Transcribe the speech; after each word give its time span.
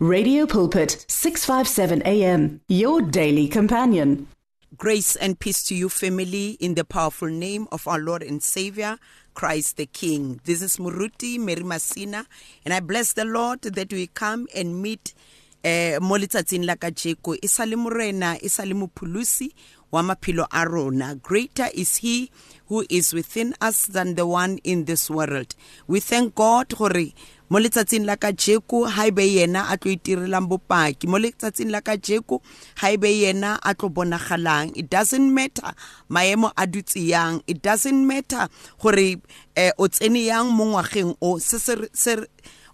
Radio 0.00 0.46
Pulpit 0.46 1.04
657 1.08 2.02
AM 2.06 2.60
your 2.68 3.02
daily 3.02 3.48
companion. 3.48 4.28
Grace 4.76 5.16
and 5.16 5.36
peace 5.40 5.64
to 5.64 5.74
you, 5.74 5.88
family, 5.88 6.50
in 6.60 6.74
the 6.74 6.84
powerful 6.84 7.26
name 7.26 7.66
of 7.72 7.88
our 7.88 7.98
Lord 7.98 8.22
and 8.22 8.40
Savior, 8.40 8.98
Christ 9.34 9.76
the 9.76 9.86
King. 9.86 10.40
This 10.44 10.62
is 10.62 10.76
Muruti 10.76 11.40
Mary 11.40 11.64
Masina, 11.64 12.26
and 12.64 12.72
I 12.72 12.78
bless 12.78 13.14
the 13.14 13.24
Lord 13.24 13.62
that 13.62 13.92
we 13.92 14.06
come 14.06 14.46
and 14.54 14.80
meet 14.80 15.14
eh 15.64 15.98
mo 16.00 16.14
letsatsing 16.14 16.64
la 16.64 16.76
kajeko 16.76 17.36
e 17.42 17.48
sa 17.48 17.64
le 17.64 17.76
morena 17.76 18.38
e 18.40 18.48
greater 21.22 21.68
is 21.74 21.96
he 21.96 22.30
who 22.66 22.84
is 22.88 23.12
within 23.12 23.54
us 23.60 23.86
than 23.86 24.14
the 24.14 24.26
one 24.26 24.58
in 24.62 24.84
this 24.84 25.10
world 25.10 25.56
we 25.88 25.98
thank 25.98 26.34
god 26.36 26.68
gore 26.76 27.12
mo 27.50 27.58
letsatsing 27.58 28.04
la 28.04 28.16
kajeko 28.16 28.84
ha 28.88 29.06
ebe 29.08 29.24
yena 29.24 29.68
a 29.72 29.76
tlo 29.80 29.92
itirelang 29.92 30.48
bopaki 30.48 31.08
mo 31.08 31.16
letsatsing 31.18 31.72
la 31.72 31.80
kajeko 31.80 32.40
ha 32.80 32.92
ebe 32.92 33.08
yena 33.08 33.56
a 33.62 33.74
tlo 33.74 33.88
bonagalang. 33.88 34.76
It 34.76 34.90
doesn't 34.90 35.32
matter 35.32 35.72
maemo 36.10 36.52
a 36.56 36.66
dutse 36.66 37.00
yang. 37.00 37.42
It 37.46 37.62
doesn't 37.62 38.06
matter 38.06 38.48
gore 38.78 39.16
eh, 39.56 39.72
o 39.78 39.88
tsene 39.88 40.28
yang 40.28 40.52
mo 40.52 40.76
ngwageng 40.76 41.16
o. 41.20 41.38
Se 41.38 41.58
se 41.58 42.16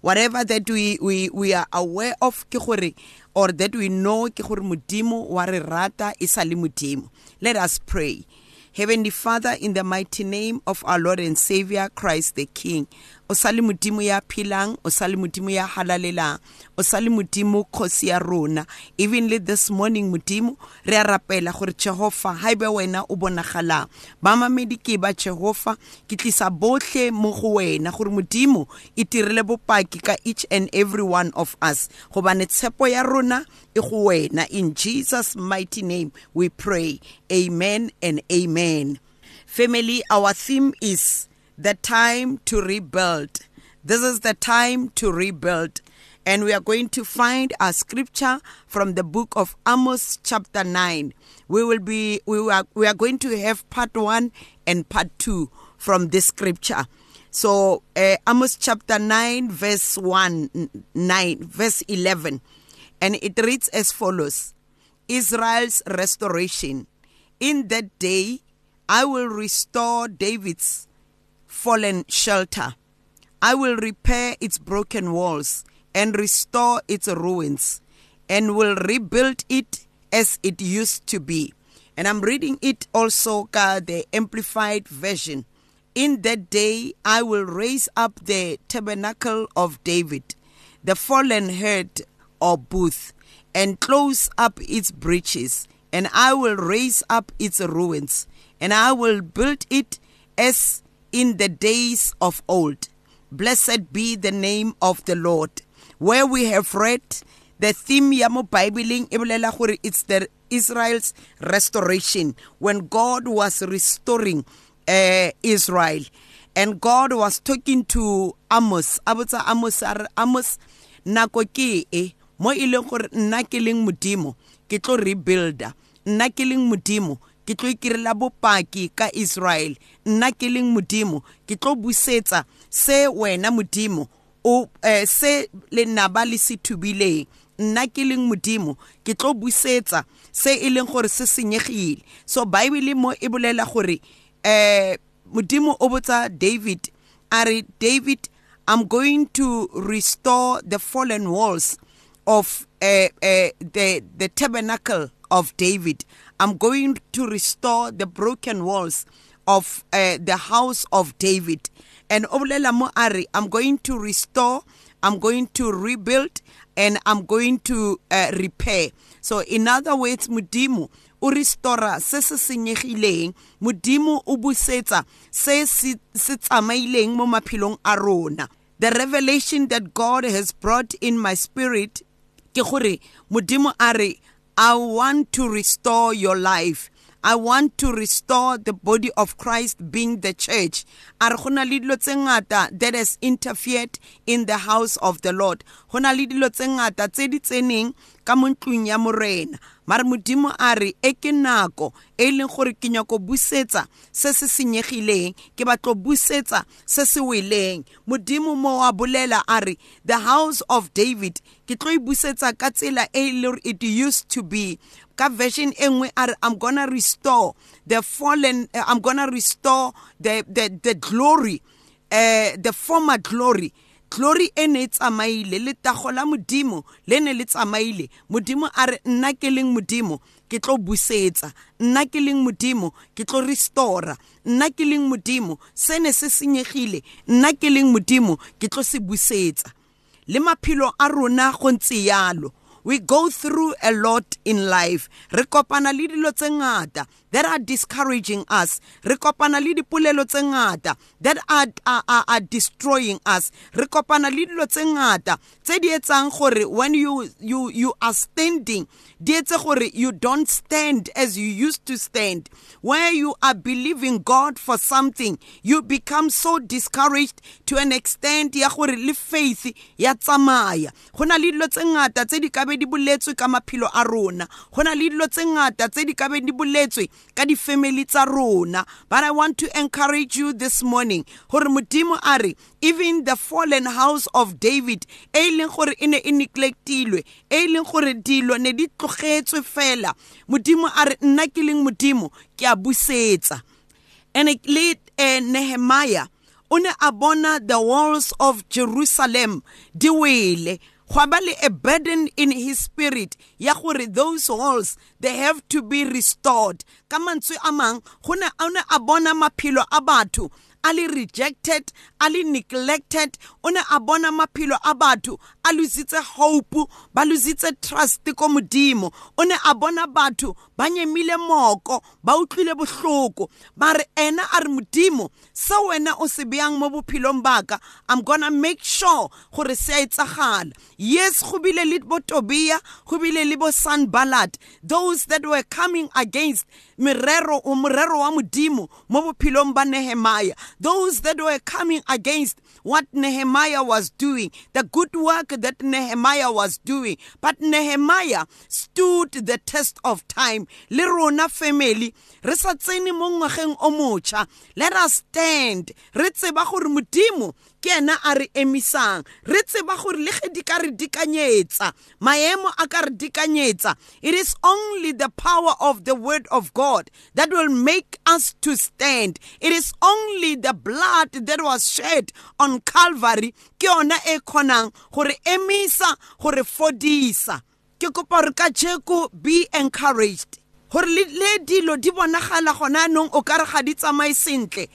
whatever 0.01 0.45
that 0.45 0.69
we 0.69 0.99
we 1.01 1.31
we 1.33 1.55
are 1.55 1.67
aware 1.73 2.15
of 2.21 2.45
ke 2.51 2.59
gore 2.59 2.93
or 3.35 3.49
that 3.55 3.75
we 3.75 3.89
know 3.89 4.27
ke 4.29 4.43
gore 4.43 4.61
modimo 4.61 5.29
wa 5.31 5.45
re 5.47 5.63
rata 5.63 6.13
e 6.19 6.27
sa 6.27 6.43
le 6.43 6.59
modimo. 6.59 7.11
Let 7.41 7.57
us 7.57 7.79
pray. 7.79 8.27
Heavenly 8.75 9.11
Father, 9.11 9.55
in 9.61 9.75
the 9.75 9.85
mighty 9.85 10.25
name 10.25 10.61
of 10.67 10.83
our 10.85 10.99
Lord 10.99 11.21
and 11.21 11.39
Savior 11.39 11.89
Christ 11.95 12.35
the 12.35 12.47
King, 12.47 12.89
o 13.29 13.35
sa 13.35 13.53
le 13.53 13.63
modimo 13.63 14.03
ya 14.03 14.21
phelang 14.21 14.77
o 14.85 14.91
sa 14.91 15.09
le 15.09 15.17
modimo 15.17 15.51
ya 15.51 15.67
halalelang 15.67 16.39
o 16.77 16.83
sa 16.83 17.01
le 17.01 17.09
modimo 17.11 17.65
kgosi 17.65 18.09
ya 18.09 18.19
rona. 18.19 18.67
Evenly 18.99 19.39
this 19.39 19.71
morning 19.71 20.13
modimo 20.13 20.57
re 20.85 20.97
a 20.97 21.05
rapela 21.05 21.53
gore 21.53 21.73
jehova 21.73 22.35
ha 22.37 22.51
ebe 22.51 22.67
wena 22.67 23.05
o 23.09 23.17
bonagalang 23.17 23.89
ba 24.23 24.37
mamedi 24.37 24.77
ke 24.77 25.01
ba 25.01 25.15
jehova 25.15 25.77
ke 26.09 26.17
tlisa 26.17 26.51
botlhe 26.51 27.11
mo 27.11 27.33
go 27.33 27.57
wena 27.57 27.91
gore 27.91 28.11
modimo 28.11 28.69
e 28.97 29.05
tirile 29.05 29.43
bopaki 29.43 30.03
ka 30.03 30.17
each 30.25 30.45
and 30.51 30.69
every 30.73 31.03
one 31.03 31.33
of 31.35 31.57
us. 31.63 31.89
Gobane 32.13 32.47
tshepo 32.47 32.87
ya 32.91 33.03
rona 33.03 33.47
e 33.75 33.81
go 33.81 34.05
wena. 34.13 34.47
In 34.51 34.75
jesus 34.75 35.35
mighty 35.37 35.83
name 35.83 36.13
we 36.35 36.49
pray. 36.49 37.01
Amen 37.33 37.91
and 38.03 38.21
amen. 38.31 39.01
Family 39.47 40.03
our 40.11 40.35
theme 40.35 40.75
is 40.81 41.29
the 41.57 41.75
time 41.75 42.39
to 42.47 42.61
rebuild. 42.61 43.41
This 43.85 44.01
is 44.01 44.21
the 44.21 44.35
time 44.35 44.89
to 44.91 45.13
rebuild. 45.13 45.81
And 46.27 46.45
we 46.45 46.53
are 46.53 46.61
going 46.61 46.89
to 46.91 47.05
find 47.05 47.53
our 47.61 47.73
scripture 47.73 48.41
from 48.67 48.95
the 48.95 49.05
book 49.05 49.35
of 49.37 49.57
Amos 49.69 50.19
chapter 50.23 50.65
9. 50.65 51.13
We 51.49 51.65
will 51.65 51.81
be 51.81 52.21
we 52.27 52.51
are 52.51 52.65
we 52.75 52.87
are 52.87 52.95
going 52.95 53.19
to 53.21 53.39
have 53.39 53.69
part 53.69 53.95
1 53.95 54.33
and 54.67 54.89
part 54.89 55.11
2 55.19 55.51
from 55.77 56.09
this 56.09 56.27
scripture. 56.27 56.87
So 57.31 57.83
uh, 57.95 58.17
Amos 58.27 58.57
chapter 58.57 58.99
9 58.99 59.51
verse 59.51 59.99
1 59.99 60.71
9 60.95 61.45
verse 61.45 61.83
11 61.83 62.41
and 63.03 63.17
it 63.17 63.39
reads 63.39 63.69
as 63.69 63.93
follows. 63.93 64.55
Israel's 65.07 65.83
restoration. 65.87 66.87
In 67.39 67.69
that 67.69 67.99
day 67.99 68.41
I 68.89 69.05
will 69.05 69.29
restore 69.29 70.09
David's 70.09 70.89
fallen 71.55 72.05
shelter. 72.09 72.75
I 73.41 73.55
will 73.55 73.77
repair 73.77 74.37
its 74.41 74.59
broken 74.59 75.13
walls 75.13 75.65
and 75.95 76.19
restore 76.19 76.83
its 76.89 77.09
ruins 77.09 77.81
and 78.29 78.57
will 78.57 78.75
rebuild 78.75 79.45
it 79.49 79.87
as 80.13 80.39
it 80.43 80.61
used 80.61 81.07
to 81.07 81.21
be. 81.21 81.55
And 81.97 82.09
I'm 82.09 82.21
reading 82.21 82.59
it 82.61 82.89
also, 82.93 83.49
the 83.53 84.05
Amplified 84.13 84.89
Version. 84.89 85.47
In 85.95 86.23
that 86.23 86.51
day 86.51 86.93
I 87.05 87.23
will 87.23 87.45
raise 87.45 87.89
up 87.97 88.21
the 88.23 88.59
tabernacle 88.69 89.47
of 89.57 89.83
David, 89.85 90.35
the 90.83 90.97
fallen 90.97 91.49
head 91.51 92.03
or 92.41 92.59
booth, 92.59 93.13
and 93.55 93.81
close 93.81 94.29
up 94.37 94.61
its 94.61 94.91
breaches, 94.91 95.69
and 95.93 96.11
I 96.13 96.35
will 96.35 96.57
raise 96.57 97.03
up 97.09 97.31
its 97.39 97.61
ruins, 97.61 98.27
and 98.61 98.75
I 98.75 98.93
will 98.93 99.23
build 99.23 99.65
it 99.71 100.01
as 100.37 100.83
in 101.15 101.37
the 101.37 101.49
days 101.49 102.13
of 102.21 102.43
old. 102.49 102.89
Blessed 103.31 103.93
be 103.93 104.17
the 104.17 104.33
name 104.33 104.75
of 104.83 105.05
the 105.05 105.15
Lord. 105.15 105.63
Where 105.99 106.27
we 106.27 106.47
have 106.47 106.75
read 106.75 107.03
the 107.61 107.73
theme 107.73 108.13
ya 108.13 108.29
mo 108.29 108.43
it's 108.51 110.03
the 110.03 110.27
Israel's 110.51 111.15
restoration. 111.41 112.35
When 112.59 112.89
God 112.89 113.29
was 113.29 113.63
restoring 113.63 114.45
uh, 114.89 115.31
Israel. 115.43 116.03
And 116.57 116.81
God 116.81 117.13
was 117.13 117.39
talking 117.39 117.85
to 117.87 118.35
Amos. 118.51 118.99
Abotsa 119.07 119.43
Amos 119.47 119.83
Amos 120.17 120.59
nako 121.07 121.47
ke 121.47 121.87
e? 121.91 122.15
Mo 122.39 122.51
e 122.51 122.67
leng 122.67 122.89
gore 122.89 123.09
nna 123.13 123.45
ke 123.47 123.63
leng 123.63 123.87
modimo 123.87 124.35
ke 124.69 124.83
tlo 124.83 124.99
rebuilda 124.99 125.75
nna 126.07 126.31
ke 126.31 126.43
ke 127.47 127.55
tlo 127.55 127.69
ikirela 127.71 128.15
bopaki 128.15 128.89
ka 128.95 129.09
Israel. 129.13 129.77
Nna 130.07 130.33
ke 130.33 130.49
leng 130.49 130.73
modimo 130.75 131.23
ke 131.47 131.57
tlo 131.57 131.75
busetsa 131.77 132.45
se 132.71 133.07
wena 133.09 133.51
modimo 133.51 134.09
o 134.45 134.69
eh, 134.83 135.07
se 135.07 135.49
le 135.71 135.85
naba 135.85 136.25
le 136.25 136.39
se 136.39 136.57
thubileng. 136.57 137.27
Nna 137.59 137.87
ke 137.87 138.05
leng 138.05 138.27
modimo 138.29 138.77
ke 139.05 139.15
tlo 139.15 139.35
busetsa 139.35 140.05
se 140.33 140.57
e 140.59 140.71
leng 140.71 140.89
gore 140.89 141.09
se 141.09 141.27
senyegile. 141.27 142.03
So 142.27 142.45
bible 142.45 142.95
mo 142.95 143.13
e 143.13 143.29
bolela 143.29 143.67
gore 143.69 144.01
eh 144.45 144.97
modimo 145.33 145.77
o 145.81 145.89
botsa 145.89 146.29
david 146.29 146.91
are 147.31 147.63
david 147.81 148.29
i'm 148.69 148.87
going 148.87 149.27
to 149.33 149.69
restore 149.75 150.61
the 150.63 150.79
fallen 150.79 151.31
walls 151.31 151.77
of 152.27 152.67
uh, 152.81 153.09
uh, 153.23 153.49
the 153.61 154.03
the 154.17 154.29
tabernacle 154.29 155.11
of 155.35 155.51
david 155.57 156.07
I'm 156.41 156.57
going 156.57 156.99
to 157.13 157.27
restore 157.27 157.93
the 157.93 158.07
broken 158.07 158.65
walls 158.65 159.07
of 159.47 159.85
uh, 159.93 160.19
the 160.21 160.37
house 160.37 160.85
of 160.93 161.17
David. 161.19 161.71
And 162.11 162.25
Obulela 162.27 162.73
Moari, 162.73 163.25
I'm 163.33 163.49
going 163.49 163.79
to 163.79 163.99
restore, 163.99 164.63
I'm 165.03 165.19
going 165.19 165.49
to 165.55 165.71
rebuild, 165.73 166.43
and 166.77 166.99
I'm 167.07 167.25
going 167.25 167.61
to 167.61 168.01
uh, 168.11 168.33
repair. 168.35 168.91
So, 169.21 169.43
in 169.43 169.69
other 169.69 169.97
words, 169.97 170.29
Mudimu, 170.29 170.89
o 171.23 171.31
restora 171.31 172.01
se 172.01 172.21
se 172.21 172.35
senyegileng 172.37 173.33
modimo 173.63 174.23
o 174.27 174.37
busetsa 174.37 175.05
se 175.31 175.65
se 175.65 176.37
tsamaileng 176.37 177.17
mo 177.17 177.25
maphelong 177.25 177.79
a 177.83 177.97
rona 177.97 178.47
the 178.79 178.91
revelation 178.91 179.69
that 179.69 179.95
god 179.95 180.25
has 180.25 180.53
brought 180.53 180.93
in 181.01 181.17
my 181.17 181.33
spirit 181.33 182.03
ke 182.53 182.61
gore 182.61 183.01
modimo 183.33 183.73
a 183.81 183.97
re 183.97 184.21
I 184.57 184.77
want 184.77 185.33
to 185.33 185.49
restore 185.49 186.15
your 186.15 186.37
life. 186.37 186.89
I 187.25 187.35
want 187.35 187.77
to 187.79 187.91
restore 187.91 188.57
the 188.57 188.73
body 188.73 189.11
of 189.17 189.37
Christ 189.37 189.91
being 189.91 190.21
the 190.21 190.33
church. 190.33 190.85
That 191.21 192.93
has 192.95 193.19
interfered 193.21 193.99
in 194.27 194.47
the 194.47 194.59
house 194.59 194.97
of 194.99 195.23
the 195.23 195.33
Lord. 195.33 195.65
Mare 199.87 200.05
modimo 200.05 200.49
a 200.59 200.75
re 200.75 200.95
e 201.03 201.13
ke 201.13 201.33
nako 201.33 201.93
e 202.17 202.31
leng 202.31 202.49
gore 202.49 202.73
ke 202.73 202.89
nyako 202.89 203.19
busetsa 203.19 203.87
se 204.13 204.33
se 204.33 204.49
senyegileng 204.49 205.35
ke 205.57 205.65
batlo 205.69 205.95
busetsa 205.95 206.65
se 206.87 207.05
se 207.05 207.21
weleng. 207.21 207.85
Modimo 208.09 208.57
mo 208.57 208.79
wa 208.81 208.93
bolela 208.93 209.43
a 209.47 209.61
re 209.61 209.77
the 210.05 210.19
house 210.19 210.63
of 210.71 210.89
David 210.95 211.41
ke 211.69 211.77
tlo 211.77 211.93
e 211.93 211.99
busetsa 211.99 212.57
ka 212.57 212.71
tsela 212.71 213.05
e 213.13 213.33
le 213.33 213.61
it 213.65 213.83
used 213.83 214.29
to 214.29 214.43
be. 214.43 214.79
Ka 215.17 215.29
version 215.29 215.73
e 215.77 215.87
nngwe 215.89 216.09
a 216.17 216.27
re 216.27 216.35
i'm 216.43 216.57
gonna 216.57 216.87
restore 216.87 217.55
the 217.87 218.01
fallen 218.03 218.69
uh, 218.75 218.85
i'm 218.89 219.01
gonna 219.01 219.27
restore 219.27 219.93
the 220.19 220.45
the 220.49 220.73
the 220.83 220.95
glory 220.95 221.61
uh, 222.11 222.57
the 222.57 222.73
former 222.73 223.19
glory 223.19 223.73
glory 224.17 224.51
e 224.55 224.67
ne 224.67 224.83
e 224.83 224.89
tsamaile 224.89 225.59
la 226.13 226.25
modimo 226.25 226.85
le 227.07 227.21
ne 227.21 227.33
le 227.33 227.45
tsamaile. 227.45 228.09
Modimo 228.31 228.67
a 228.73 228.87
re 228.87 229.01
nna 229.05 229.33
ke 229.35 229.51
leng 229.51 229.73
modimo 229.75 230.21
ke 230.49 230.61
tlo 230.61 230.79
busetsa. 230.79 231.53
Nna 231.81 232.07
ke 232.07 232.21
leng 232.21 232.45
modimo 232.45 232.93
ke 233.15 233.25
tlo 233.25 233.41
restora 233.41 234.17
nna 234.47 234.71
ke 234.71 234.85
leng 234.85 235.09
modimo 235.09 235.59
se 235.75 235.99
ne 235.99 236.13
se 236.13 236.31
senyegile. 236.31 237.03
Nna 237.29 237.53
ke 237.59 237.71
leng 237.71 237.91
modimo 237.93 238.39
ke 238.59 238.69
tlo 238.69 238.83
se 238.83 239.01
busetsa. 239.01 239.73
Le 240.27 240.39
maphelo 240.41 240.93
a 240.99 241.09
rona 241.09 241.53
go 241.53 241.71
ntse 241.71 242.05
yalo. 242.05 242.53
We 242.85 242.99
go 242.99 243.31
through 243.31 243.75
a 243.83 243.93
lot 243.93 244.37
in 244.45 244.69
life. 244.69 245.09
Re 245.33 245.45
kopana 245.45 245.93
le 245.93 246.07
dilo 246.07 246.31
tse 246.33 246.51
ngata 246.51 247.07
that 247.35 247.45
are 247.45 247.59
discouraging 247.59 248.45
us. 248.49 248.81
Re 249.03 249.17
kopana 249.17 249.61
le 249.61 249.75
dipolelo 249.75 250.25
tse 250.25 250.41
that 251.21 251.37
are, 251.49 251.67
are, 251.85 252.25
are, 252.29 252.41
destroying 252.41 253.19
us. 253.27 253.51
Re 253.75 253.87
kopana 253.87 254.31
le 254.31 254.47
dilo 254.47 254.67
tse 254.69 254.85
ngata 254.85 255.37
tse 255.65 255.81
di 255.81 255.89
gore 256.39 256.65
when 256.69 256.95
you, 256.95 257.29
you, 257.41 257.71
you 257.71 257.93
are 258.01 258.15
standing 258.15 258.87
di 259.21 259.33
etse 259.33 259.61
gore 259.61 259.91
you 259.93 260.13
don't 260.13 260.49
stand 260.49 261.11
as 261.17 261.37
you 261.37 261.49
used 261.49 261.85
to 261.87 261.99
stand. 261.99 262.49
Where 262.83 263.11
you 263.11 263.35
are 263.43 263.55
believing 263.55 264.23
god 264.23 264.57
for 264.57 264.79
something 264.79 265.37
you 265.63 265.83
become 265.83 266.31
so 266.31 266.61
discouraged 266.61 267.43
to 267.67 267.79
an 267.79 267.91
extent 267.91 268.55
ya 268.55 268.69
gore 268.69 268.95
le 268.95 269.13
faith 269.13 269.75
ya 269.99 270.15
tsamaya. 270.15 270.93
Go 271.13 271.25
na 271.25 271.35
le 271.35 271.51
dilo 271.51 271.67
tse 271.67 271.83
tse 272.27 272.39
di 272.41 272.49
kabe 272.49 272.79
di 272.79 272.87
boletswe 272.87 273.35
ka 273.37 273.49
maphelo 273.49 273.91
a 273.93 274.05
rona. 274.05 274.47
Go 274.73 274.83
na 274.83 274.93
le 274.93 275.11
dilo 275.11 275.27
tse 275.27 275.43
tse 275.91 276.05
di 276.05 276.15
kabe 276.15 276.41
di 276.41 276.53
boletswe 276.53 277.09
ka 277.35 277.45
di-family 277.45 278.05
tsa 278.05 278.25
rona. 278.25 278.85
But 279.09 279.25
i 279.25 279.31
want 279.31 279.59
to 279.59 279.79
encourage 279.79 280.37
you 280.37 280.53
this 280.53 280.83
morning 280.83 281.25
gore 281.49 281.69
modimo 281.69 282.19
a 282.23 282.55
even 282.81 283.25
the 283.25 283.37
fallen 283.37 283.87
house 283.87 284.29
of 284.35 284.61
david 284.61 285.07
e 285.33 285.51
leng 285.59 285.75
gore 285.75 285.95
e 285.99 286.07
ne 286.07 286.19
e 286.19 286.33
neglectilwe 286.33 287.25
e 287.51 287.67
leng 287.69 287.85
gore 287.85 288.15
dilo 288.15 288.59
ne 288.59 288.73
di 288.73 288.89
tlogetswe 288.99 289.63
fela. 289.63 290.15
Modimo 290.49 290.89
a 290.95 291.05
re 291.05 291.17
nna 291.23 291.47
ke 291.49 291.63
leng 291.63 291.85
modimo 291.85 292.31
ke 292.57 292.67
a 292.67 292.77
busetsa. 292.77 293.63
And 294.35 294.49
le 294.67 294.95
eh, 295.19 295.41
nehemiah 295.41 296.27
o 296.71 296.79
ne 296.79 296.91
a 297.01 297.13
bona 297.13 297.61
the 297.61 297.81
walls 297.81 298.33
of 298.41 298.69
jerusalem 298.69 299.63
di 299.97 300.11
wele 300.11 300.81
gwa 301.09 301.27
ba 301.27 301.39
le 301.41 301.55
a 301.63 301.71
burden 301.71 302.29
in 302.37 302.51
his 302.51 302.79
spirit 302.79 303.37
ya 303.59 303.75
gore 303.75 304.07
those 304.07 304.49
walls 304.49 304.97
they 305.21 305.37
have 305.37 305.63
to 305.69 305.83
be 305.83 306.05
restored. 306.05 306.85
Ka 307.09 307.19
mantswe 307.19 307.57
a 307.65 307.73
mang 307.73 308.03
go 308.23 308.35
ne 308.35 308.47
a 308.91 308.99
bona 309.01 309.35
maphelo 309.35 309.85
a 309.93 310.01
batho 310.01 310.51
a 310.85 310.93
le 310.93 311.09
rejected 311.09 311.93
a 312.21 312.29
le 312.29 312.45
neglected 312.45 313.39
o 313.63 313.71
ne 313.71 313.81
a 313.91 314.01
bona 314.01 314.31
maphelo 314.31 314.77
a 314.85 314.95
batho 314.95 315.39
a 315.65 315.73
lositse 315.73 316.21
hope 316.23 316.89
ba 317.15 317.25
lositse 317.25 317.73
trust 317.81 318.25
ko 318.37 318.49
modimo. 318.49 319.13
O 319.39 319.45
ne 319.45 319.55
a 319.65 319.75
bona 319.75 320.07
batho 320.07 320.57
ba 320.77 320.89
nyemile 320.89 321.37
moko 321.37 322.03
ba 322.23 322.33
utlwile 322.37 322.75
bohloko. 322.75 323.49
Ba 323.77 323.95
re 323.95 324.05
ena 324.17 324.43
a 324.53 324.61
re 324.61 324.69
modimo 324.69 325.31
se 325.53 325.75
wena 325.89 326.15
o 326.21 326.27
se 326.27 326.45
beyang 326.45 326.79
mo 326.79 326.91
bophelong 326.91 327.43
baka 327.43 327.81
i'm 328.09 328.23
gonna 328.23 328.51
make 328.51 328.83
sure 328.83 329.29
gore 329.53 329.75
se 329.75 329.93
a 329.93 330.07
etsagala. 330.07 330.73
Yes 330.99 331.43
go 331.43 331.59
bile 331.59 331.85
le 331.85 331.99
botobia 332.01 332.79
go 333.07 333.19
bile 333.19 333.45
le 333.45 333.57
bo 333.57 333.71
sanballat 333.71 334.57
those 334.83 335.27
that 335.27 335.45
were 335.47 335.63
coming 335.65 336.09
against 336.17 336.67
merero 336.99 337.61
o 337.65 337.75
morero 337.75 338.21
wa 338.21 338.31
modimo 338.31 338.89
mo 339.09 339.33
bophelong 339.33 339.75
ba 339.75 339.85
nehemiah. 339.85 340.55
Those 340.81 341.21
that 341.23 341.41
were 341.41 341.59
coming 341.61 342.03
against 342.09 342.61
what 342.85 343.07
Nehemiah 343.13 343.83
was 343.83 344.11
doing, 344.11 344.53
the 344.75 344.85
good 344.85 345.15
work 345.17 345.49
that 345.49 345.83
Nehemiah 345.83 346.53
was 346.53 346.79
doing. 346.79 347.17
But 347.41 347.61
Nehemiah 347.61 348.45
stood 348.69 349.33
the 349.33 349.59
test 349.59 349.99
of 350.05 350.27
time. 350.29 350.69
Le 350.91 351.49
family. 351.49 352.15
Let 354.77 354.93
us 354.93 355.15
stand. 355.15 355.93
Re 356.15 356.31
tseba 356.31 356.65
gore 356.71 356.89
modimo 356.89 357.55
ke 357.85 357.93
ena 358.01 358.17
a 358.25 358.33
re 358.35 358.49
emisang. 358.57 359.27
Re 359.45 359.61
tseba 359.69 359.97
gore 360.01 360.17
le 360.17 360.33
ge 360.33 360.49
di 360.55 360.63
ka 360.65 360.81
re 360.81 360.91
dikanyetsa 360.91 361.93
maemo 362.25 362.73
a 362.81 362.89
ka 362.89 363.05
re 363.05 363.13
dikanyetsa 363.13 363.93
it 364.23 364.33
is 364.33 364.57
only 364.65 365.13
the 365.13 365.29
power 365.37 365.75
of 365.81 366.05
the 366.05 366.15
word 366.15 366.49
of 366.51 366.73
god 366.73 367.11
that 367.35 367.51
will 367.51 367.69
make 367.69 368.17
us 368.25 368.55
to 368.63 368.75
stand. 368.77 369.39
It 369.61 369.73
is 369.73 369.93
only 370.01 370.57
the 370.57 370.73
blood 370.73 371.33
that 371.45 371.61
was 371.61 371.85
shed 371.93 372.33
on 372.59 372.81
calvary 372.81 373.53
ke 373.79 373.85
yona 373.85 374.17
e 374.25 374.41
kgonang 374.41 374.89
gore 375.13 375.37
emisa 375.45 376.17
gore 376.41 376.65
fodisa. 376.65 377.61
Ke 378.01 378.09
kopa 378.09 378.41
gore 378.41 378.53
ka 378.57 378.73
jeko 378.73 379.29
be 379.29 379.69
encouraged. 379.75 380.59
Gore 380.89 381.05
le 381.05 381.59
dilo 381.69 382.01
di 382.01 382.11
bonagala 382.11 382.73
gona 382.73 383.05
anong 383.05 383.29
o 383.35 383.43
ka 383.43 383.61
ga 383.61 383.83
di 383.83 383.93
tsamaye 383.93 384.33
sentle 384.33 384.89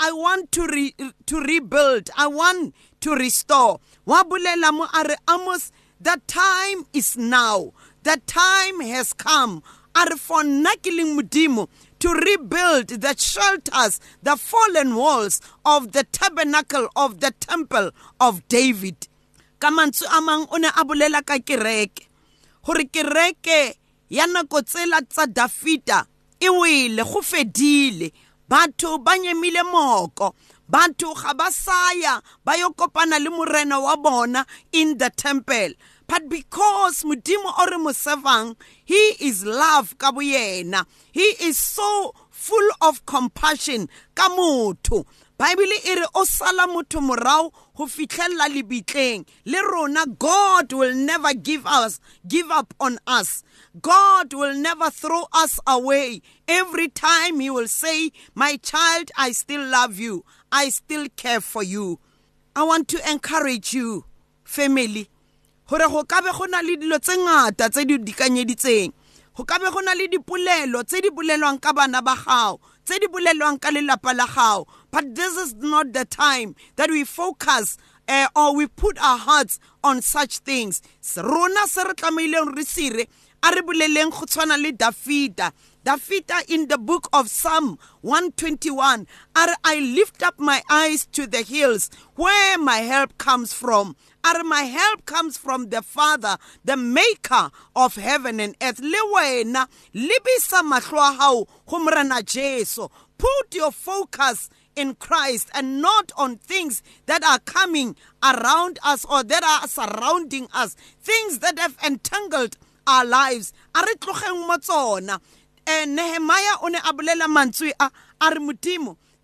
i 0.00 0.12
want 0.12 0.52
to, 0.52 0.66
re, 0.66 0.94
to 1.26 1.40
rebuild 1.40 2.10
i 2.16 2.26
want 2.26 2.74
to 3.00 3.14
restore. 3.14 3.80
Wa 4.04 4.22
bolela 4.22 4.72
mo 4.72 4.86
a 4.92 5.16
amos 5.28 5.72
the 6.00 6.20
time 6.26 6.86
is 6.92 7.16
now. 7.16 7.72
The 8.02 8.20
time 8.26 8.80
has 8.80 9.12
come. 9.12 9.62
A 9.94 10.06
re 10.08 10.16
for 10.16 10.42
nna 10.42 10.76
ke 10.80 11.68
to 11.98 12.08
rebuild 12.14 12.88
the 12.88 13.14
shelters, 13.18 14.00
the 14.22 14.36
fallen 14.36 14.94
walls 14.94 15.40
of 15.64 15.92
the 15.92 16.04
tabernacle 16.04 16.88
of 16.96 17.20
the 17.20 17.32
temple 17.32 17.90
of 18.20 18.46
David. 18.48 19.08
Ka 19.58 19.70
mantswe 19.70 20.06
a 20.16 20.20
mang 20.22 20.46
o 20.50 20.56
ne 20.56 20.68
a 20.68 20.84
bolela 20.84 21.24
ka 21.26 21.38
kereke 21.38 22.06
gore 22.64 22.84
kereke 22.84 23.74
ya 24.08 24.26
nako 24.26 24.62
tsela 24.62 25.02
tsa 25.08 25.26
Dafita 25.26 26.06
e 26.40 26.48
wele 26.48 27.04
go 27.04 27.20
fedile 27.20 28.12
batho 28.50 28.98
ba 28.98 29.16
nyemile 29.16 29.62
moko. 29.62 30.34
Batho 30.68 31.14
ga 31.14 31.34
ba 31.34 31.50
saya 31.50 32.20
ba 32.44 32.58
yo 32.58 32.70
kopana 32.70 33.22
le 33.22 33.30
morena 33.30 33.80
wa 33.80 33.96
bona 33.96 34.44
in 34.72 34.98
the 34.98 35.10
temple. 35.10 35.74
But 36.06 36.28
because 36.28 37.04
modimo 37.04 37.54
o 37.56 37.66
re 37.70 37.78
mo 37.78 37.90
servang 37.90 38.56
he 38.84 39.14
is 39.20 39.44
love 39.44 39.96
ka 39.98 40.10
boyena. 40.10 40.84
He 41.12 41.36
is 41.40 41.56
so 41.56 42.12
full 42.30 42.70
of 42.82 43.06
compassion 43.06 43.88
ka 44.16 44.28
motho 44.28 45.06
baebile 45.40 45.76
e 45.84 45.94
re 45.94 46.06
o 46.14 46.24
sala 46.24 46.66
motho 46.66 47.00
morao 47.00 47.50
go 47.74 47.86
fitlhelela 47.86 48.46
lebitleng. 48.48 49.24
Le 49.46 49.62
rona 49.62 50.04
god 50.18 50.70
will 50.74 50.94
never 50.94 51.32
give 51.32 51.66
us 51.66 51.98
give 52.28 52.50
up 52.50 52.74
on 52.78 52.98
us. 53.06 53.42
God 53.80 54.34
will 54.34 54.54
never 54.54 54.90
throw 54.90 55.24
us 55.32 55.58
away. 55.66 56.20
Every 56.46 56.88
time 56.88 57.40
he 57.40 57.48
will 57.48 57.68
say 57.68 58.12
my 58.34 58.56
child 58.56 59.10
i 59.16 59.32
still 59.32 59.64
love 59.66 59.98
you. 59.98 60.26
I 60.52 60.68
still 60.68 61.06
care 61.16 61.40
for 61.40 61.62
you. 61.62 62.00
I 62.54 62.64
want 62.64 62.88
to 62.88 63.10
encourage 63.10 63.72
you 63.72 64.04
family 64.44 65.08
gore 65.66 65.88
go 65.88 66.04
ka 66.04 66.20
be 66.20 66.28
go 66.36 66.44
na 66.50 66.60
le 66.60 66.76
dilo 66.76 66.98
tse 67.00 67.16
ngata 67.16 67.70
tse 67.70 67.86
di 67.86 67.96
dikanyeditseng. 67.96 68.92
Go 69.34 69.44
ka 69.44 69.58
be 69.58 69.70
go 69.72 69.80
na 69.80 69.94
le 69.94 70.06
dipolelo 70.06 70.84
tse 70.84 71.00
di 71.00 71.08
bolelwang 71.08 71.58
ka 71.62 71.72
bana 71.72 72.02
ba 72.02 72.14
gago 72.14 72.60
tse 72.84 72.98
di 72.98 73.06
bolelwang 73.06 73.60
ka 73.60 73.70
lelapa 73.70 74.12
la 74.12 74.26
gago 74.26 74.66
but 74.90 75.14
this 75.14 75.36
is 75.36 75.54
not 75.54 75.92
the 75.92 76.04
time 76.04 76.54
that 76.76 76.90
we 76.90 77.04
focus 77.04 77.76
uh, 78.08 78.26
or 78.34 78.54
we 78.54 78.66
put 78.66 78.98
our 78.98 79.18
hearts 79.18 79.58
on 79.84 80.02
such 80.02 80.38
things 80.38 80.82
rona 81.16 81.66
se 81.66 81.82
re 81.84 81.94
tlameileng 81.94 82.56
re 82.56 82.64
sire 82.64 83.06
a 83.42 83.54
re 83.54 83.62
boleleng 83.62 84.10
go 84.10 84.26
tshwana 84.26 84.60
le 84.60 84.72
dafita 84.72 85.52
Dafita 85.82 86.44
in 86.50 86.68
the 86.68 86.76
book 86.76 87.08
of 87.10 87.30
Psalm 87.30 87.78
121 88.02 89.06
are 89.34 89.56
I 89.64 89.80
lift 89.80 90.22
up 90.22 90.38
my 90.38 90.60
eyes 90.68 91.06
to 91.12 91.26
the 91.26 91.40
hills 91.40 91.88
where 92.16 92.58
my 92.58 92.80
help 92.80 93.16
comes 93.16 93.54
from 93.54 93.96
are 94.22 94.44
my 94.44 94.64
help 94.64 95.06
comes 95.06 95.38
from 95.38 95.70
the 95.70 95.80
Father, 95.80 96.36
the 96.62 96.76
maker 96.76 97.50
of 97.74 97.94
heaven 97.94 98.40
and 98.40 98.54
earth. 98.60 98.80
Le 98.80 98.98
wena, 99.14 99.66
libisa 99.94 100.60
mahlo 100.62 100.98
a 100.98 101.12
hao 101.14 101.46
go 101.66 101.78
morena 101.78 102.22
Jesu. 102.22 102.86
Put 103.16 103.54
your 103.54 103.72
focus 103.72 104.50
in 104.80 104.94
Christ 104.94 105.50
and 105.54 105.82
not 105.82 106.10
on 106.16 106.36
things 106.36 106.82
that 107.04 107.22
are 107.22 107.38
coming 107.40 107.94
around 108.22 108.78
us 108.82 109.04
or 109.04 109.22
that 109.22 109.44
are 109.44 109.68
surrounding 109.68 110.48
us, 110.54 110.74
things 111.02 111.40
that 111.40 111.58
have 111.58 111.76
entangled 111.84 112.56
our 112.86 113.04
lives. 113.04 113.52
A. 113.74 113.84
Eh, 115.66 115.84
Nehemiah 115.84 116.56
o 116.62 116.68
ne 116.68 116.78
a 116.78 116.92
bolela 116.94 117.26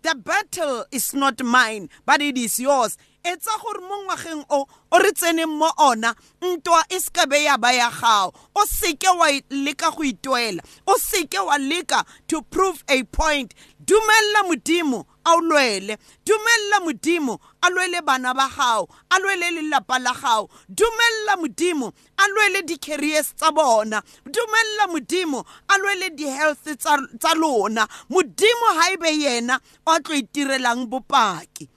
the 0.03 0.15
battle 0.15 0.85
is 0.91 1.13
not 1.13 1.43
mine 1.43 1.89
but 2.05 2.21
it 2.21 2.37
is 2.37 2.59
yours. 2.59 2.97
Etsa 3.25 3.59
gore 3.61 3.81
mo 3.81 4.05
ngwageng 4.07 4.45
o 4.49 4.65
o 4.91 4.97
re 4.99 5.11
tseneng 5.11 5.57
mo 5.59 5.69
ona 5.77 6.15
ntwa 6.41 6.83
e 6.89 6.99
se 6.99 7.25
be 7.27 7.43
ya 7.43 7.57
ba 7.57 7.73
ya 7.73 7.89
gago. 7.89 8.33
O 8.55 8.63
seke 8.65 9.09
wa 9.17 9.27
leka 9.49 9.91
go 9.91 10.03
ituela. 10.03 10.61
O 10.87 10.95
seke 10.97 11.43
wa 11.45 11.57
leka 11.57 12.05
to 12.29 12.41
prove 12.43 12.83
a 12.87 13.03
point 13.03 13.53
dumella 13.87 14.43
modimo 14.43 15.05
a 15.23 15.35
o 15.35 15.41
lwele. 15.41 15.97
Dumella 16.25 16.79
modimo 16.83 17.39
a 17.61 17.69
lwele 17.69 18.01
bana 18.01 18.33
ba 18.33 18.49
gago 18.49 18.89
a 19.09 19.19
lwele 19.19 19.51
lelapa 19.51 19.99
la 19.99 20.13
gago 20.13 20.49
dumella 20.69 21.37
modimo 21.37 21.93
a 22.17 22.27
lwele 22.27 22.61
di-carriers 22.65 23.33
tsa 23.35 23.51
bona. 23.51 24.03
Dumella 24.25 24.87
modimo 24.87 25.45
a 25.67 25.77
lwele 25.77 26.09
di-health 26.15 26.77
tsa 26.77 27.33
lona. 27.35 27.87
Modimo 28.09 28.67
ga 28.75 28.91
e 28.91 28.97
be 28.97 29.09
yena 29.09 29.59
o 29.85 29.99
tlo 29.99 30.15
itirelang 30.15 30.85
bopaki. 30.87 31.67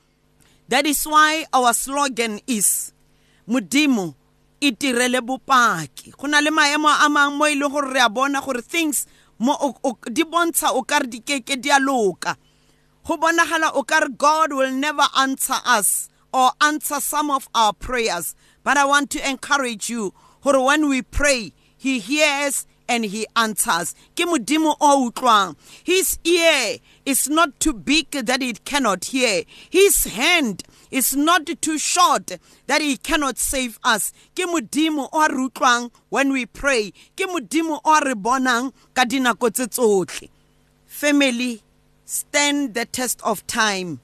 That 0.69 0.87
is 0.87 1.05
why 1.07 1.47
our 1.53 1.73
slogan 1.75 2.41
is 2.47 2.93
Mudimo 3.49 4.15
e 4.61 4.71
tirele 4.73 5.21
bopaki. 5.21 6.13
Go 6.17 6.27
na 6.29 6.41
le 6.41 6.51
maemo 6.51 6.89
a 6.89 7.09
mangwe 7.09 7.37
mo 7.37 7.47
e 7.47 7.55
leng 7.55 7.73
gore 7.73 7.93
re 7.93 8.01
a 8.01 8.09
bona 8.09 8.41
gore 8.41 8.63
things 8.63 9.07
mo 9.41 9.57
di 10.13 10.23
bontsha 10.23 10.71
o 10.71 10.83
ka 10.83 10.99
re 10.99 11.09
di 11.09 11.71
a 11.71 11.81
loka. 11.81 12.37
Go 13.05 13.17
bonagala 13.17 13.73
o 13.75 13.83
ka 13.83 14.07
god 14.07 14.53
will 14.53 14.71
never 14.71 15.07
answer 15.17 15.57
us 15.65 16.09
or 16.33 16.53
answer 16.61 17.01
some 17.01 17.31
of 17.31 17.49
our 17.55 17.73
prayers. 17.73 18.35
But 18.63 18.77
i 18.77 18.85
want 18.85 19.11
to 19.11 19.29
encourage 19.29 19.89
you 19.89 20.13
gore 20.43 20.65
when 20.65 20.89
we 20.89 21.03
pray 21.03 21.53
he 21.77 21.99
hears 21.99 22.67
and 22.87 23.05
he 23.07 23.27
answers. 23.35 23.95
Ke 24.15 24.27
modimo 24.29 24.77
o 24.81 25.11
utlwang. 25.11 25.57
His 25.85 26.19
ear 26.25 26.77
is 27.07 27.29
not 27.29 27.59
too 27.61 27.73
big 27.73 28.11
that 28.11 28.43
it 28.43 28.65
cannot 28.67 29.07
hear. 29.07 29.45
His 29.71 30.05
hand 30.05 30.65
is 30.91 31.15
not 31.15 31.47
too 31.61 31.79
short 31.79 32.39
that 32.67 32.81
he 32.81 32.97
cannot 32.97 33.39
save 33.39 33.79
us. 33.85 34.13
Ke 34.35 34.47
modimo 34.47 35.09
o 35.13 35.29
re 35.29 35.49
utlwang 35.49 35.91
when 36.09 36.33
we 36.33 36.47
pray. 36.47 36.93
Ke 37.17 37.27
modimo 37.29 37.81
o 37.85 38.01
re 38.01 38.15
bonang 38.15 38.73
ka 38.95 39.05
dinako 39.05 39.51
tsotlhe 39.51 40.29
family 40.91 41.63
stand 42.05 42.75
the 42.75 42.85
test 42.85 43.21
of 43.23 43.47
time. 43.47 44.01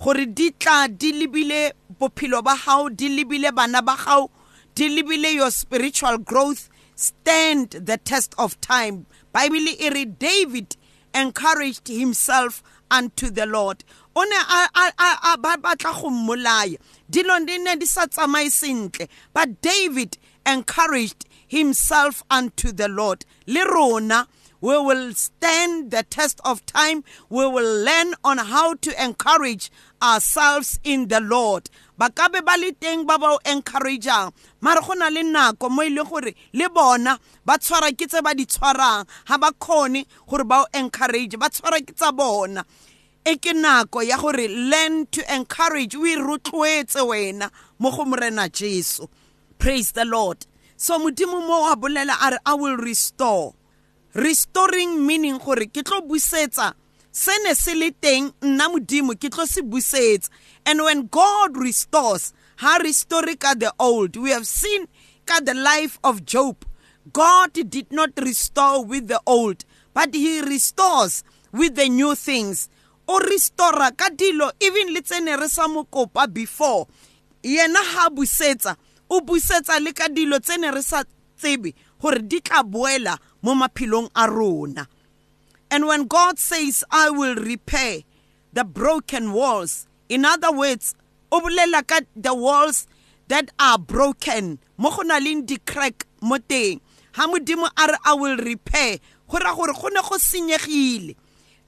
Gore 0.00 0.24
di 0.24 0.50
tla 0.52 0.88
di 0.88 1.12
lebile 1.12 1.72
bophelo 2.00 2.42
ba 2.42 2.54
gago 2.54 2.96
di 2.96 3.08
lebile 3.08 3.54
bana 3.54 3.82
ba 3.82 3.96
gago 3.96 4.30
di 4.74 4.88
lebile 4.88 5.34
your 5.34 5.50
spiritual 5.50 6.16
growth 6.16 6.70
stand 6.94 7.70
the 7.72 7.98
test 7.98 8.34
of 8.38 8.58
time. 8.60 9.04
Bible 9.32 9.66
re 9.92 10.04
david 10.04 10.76
encouraged 11.12 11.88
himself 11.88 12.62
unto 12.90 13.28
the 13.28 13.44
lord 13.44 13.84
o 14.18 14.22
ne 14.24 14.38
a 15.30 15.36
batla 15.38 15.92
go 15.98 16.10
mmolaya 16.10 16.78
dilo 17.10 17.34
di 17.46 17.58
ne 17.58 17.76
di 17.76 17.86
sa 17.86 18.06
tsamaye 18.06 18.50
sentle 18.50 19.08
but 19.32 19.48
david 19.62 20.18
encouraged 20.48 21.28
himself 21.48 22.22
unto 22.30 22.72
the 22.72 22.88
lord. 22.88 23.24
Le 23.46 23.64
rona 23.64 24.26
we 24.60 24.76
will 24.76 25.14
stand 25.14 25.92
the 25.92 26.02
test 26.02 26.40
of 26.44 26.66
time. 26.66 27.04
We 27.28 27.46
will 27.46 27.84
learn 27.84 28.14
on 28.24 28.38
how 28.38 28.74
to 28.74 29.04
encourage 29.04 29.70
ourselves 30.02 30.80
in 30.82 31.08
the 31.08 31.20
lord. 31.20 31.70
Ba 31.96 32.10
ka 32.10 32.28
be 32.28 32.40
ba 32.40 32.54
le 32.58 32.72
teng 32.72 33.06
ba 33.06 33.18
ba 33.18 33.34
o 33.34 33.38
encourageang. 33.44 34.32
Mare 34.60 34.80
go 34.82 34.94
na 34.94 35.08
le 35.08 35.22
nako 35.22 35.70
mo 35.70 35.82
e 35.82 35.90
leng 35.90 36.08
gore 36.08 36.34
le 36.52 36.68
bona 36.70 37.18
ba 37.44 37.58
tshwara 37.58 37.90
ke 37.96 38.06
tse 38.06 38.22
ba 38.22 38.34
di 38.34 38.46
tshwarang. 38.46 39.06
Ga 39.26 39.38
ba 39.38 39.50
kgone 39.50 40.04
gore 40.26 40.44
ba 40.44 40.62
o 40.62 40.66
encourage 40.74 41.38
ba 41.38 41.50
tshwara 41.50 41.78
ke 41.82 41.94
tsa 41.94 42.12
bona 42.12 42.64
e 43.24 43.36
ke 43.36 43.52
nako 43.52 44.02
ya 44.02 44.16
gore 44.16 44.48
learn 44.48 45.06
to 45.06 45.22
encourage 45.34 45.94
o 45.96 46.06
e 46.06 46.16
rotloetse 46.16 47.00
wena 47.06 47.50
mo 47.78 47.90
go 47.90 48.04
morena 48.04 48.48
jesu. 48.48 49.08
Praise 49.58 49.92
the 49.92 50.04
lord. 50.04 50.46
So 50.76 50.98
modimo 50.98 51.46
mo 51.46 51.72
a 51.72 51.76
bolela 51.76 52.14
a 52.20 52.30
re 52.30 52.38
i 52.46 52.54
will 52.54 52.76
restore. 52.76 53.54
Restoring 54.14 55.06
meaning 55.06 55.38
gore 55.38 55.66
ke 55.66 55.84
tlo 55.84 56.00
busetsa 56.00 56.74
se 57.10 57.32
ne 57.44 57.54
se 57.54 57.74
le 57.74 57.90
teng 57.90 58.32
nna 58.40 58.68
modimo 58.68 59.14
ke 59.18 59.30
tlo 59.30 59.46
se 59.46 59.62
busetsa. 59.62 60.30
And 60.64 60.82
when 60.82 61.06
god 61.06 61.56
restores 61.56 62.32
ha 62.56 62.78
restore 62.82 63.34
ka 63.36 63.54
the 63.54 63.72
old 63.78 64.16
we 64.16 64.30
have 64.30 64.46
seen 64.46 64.86
ka 65.26 65.40
the 65.44 65.54
life 65.54 65.98
of 66.02 66.24
job. 66.24 66.64
God 67.12 67.52
did 67.52 67.90
not 67.90 68.10
restore 68.20 68.84
with 68.84 69.08
the 69.08 69.20
old 69.26 69.64
but 69.94 70.14
he 70.14 70.40
restores 70.42 71.24
with 71.52 71.74
the 71.74 71.88
new 71.88 72.14
things 72.14 72.68
o 73.08 73.18
restora 73.18 73.90
ka 73.96 74.10
dilo 74.12 74.52
even 74.60 74.92
le 74.92 75.00
tsene 75.00 75.36
re 75.40 75.48
sa 75.48 75.66
mokopa 75.66 76.28
before. 76.28 76.86
Yena 77.42 77.80
ha 77.80 78.10
busetsa 78.10 78.76
o 79.08 79.20
busetsa 79.20 79.80
le 79.80 79.92
ka 79.92 80.08
dilo 80.08 80.38
tsene 80.38 80.68
re 80.70 80.82
sa 80.82 81.02
tsebe 81.40 81.72
gore 82.00 82.20
di 82.20 82.40
tla 82.40 82.62
boela 82.62 83.16
mo 83.42 83.54
maphelong 83.54 84.12
a 84.14 84.28
rona. 84.28 84.86
And 85.70 85.86
when 85.86 86.04
god 86.06 86.38
says 86.38 86.84
i 86.90 87.10
will 87.10 87.36
repair 87.36 88.04
the 88.52 88.64
broken 88.64 89.32
walls 89.32 89.86
in 90.08 90.24
other 90.24 90.52
words 90.52 90.94
o 91.32 91.40
bolela 91.40 91.86
ka 91.86 92.00
the 92.16 92.34
walls 92.34 92.86
that 93.28 93.48
are 93.58 93.78
broken 93.78 94.58
mo 94.76 94.90
go 94.92 95.02
na 95.02 95.16
leng 95.16 95.48
di-crack 95.48 96.04
mo 96.20 96.36
teng. 96.36 96.80
Ha 97.16 97.24
modimo 97.24 97.72
a 97.72 97.84
re 97.88 97.98
i 98.04 98.12
will 98.12 98.36
repair 98.36 99.00
go 99.24 99.38
ra 99.40 99.56
gore 99.56 99.72
go 99.72 99.88
ne 99.88 100.00
go 100.04 100.20
senyegile 100.20 101.16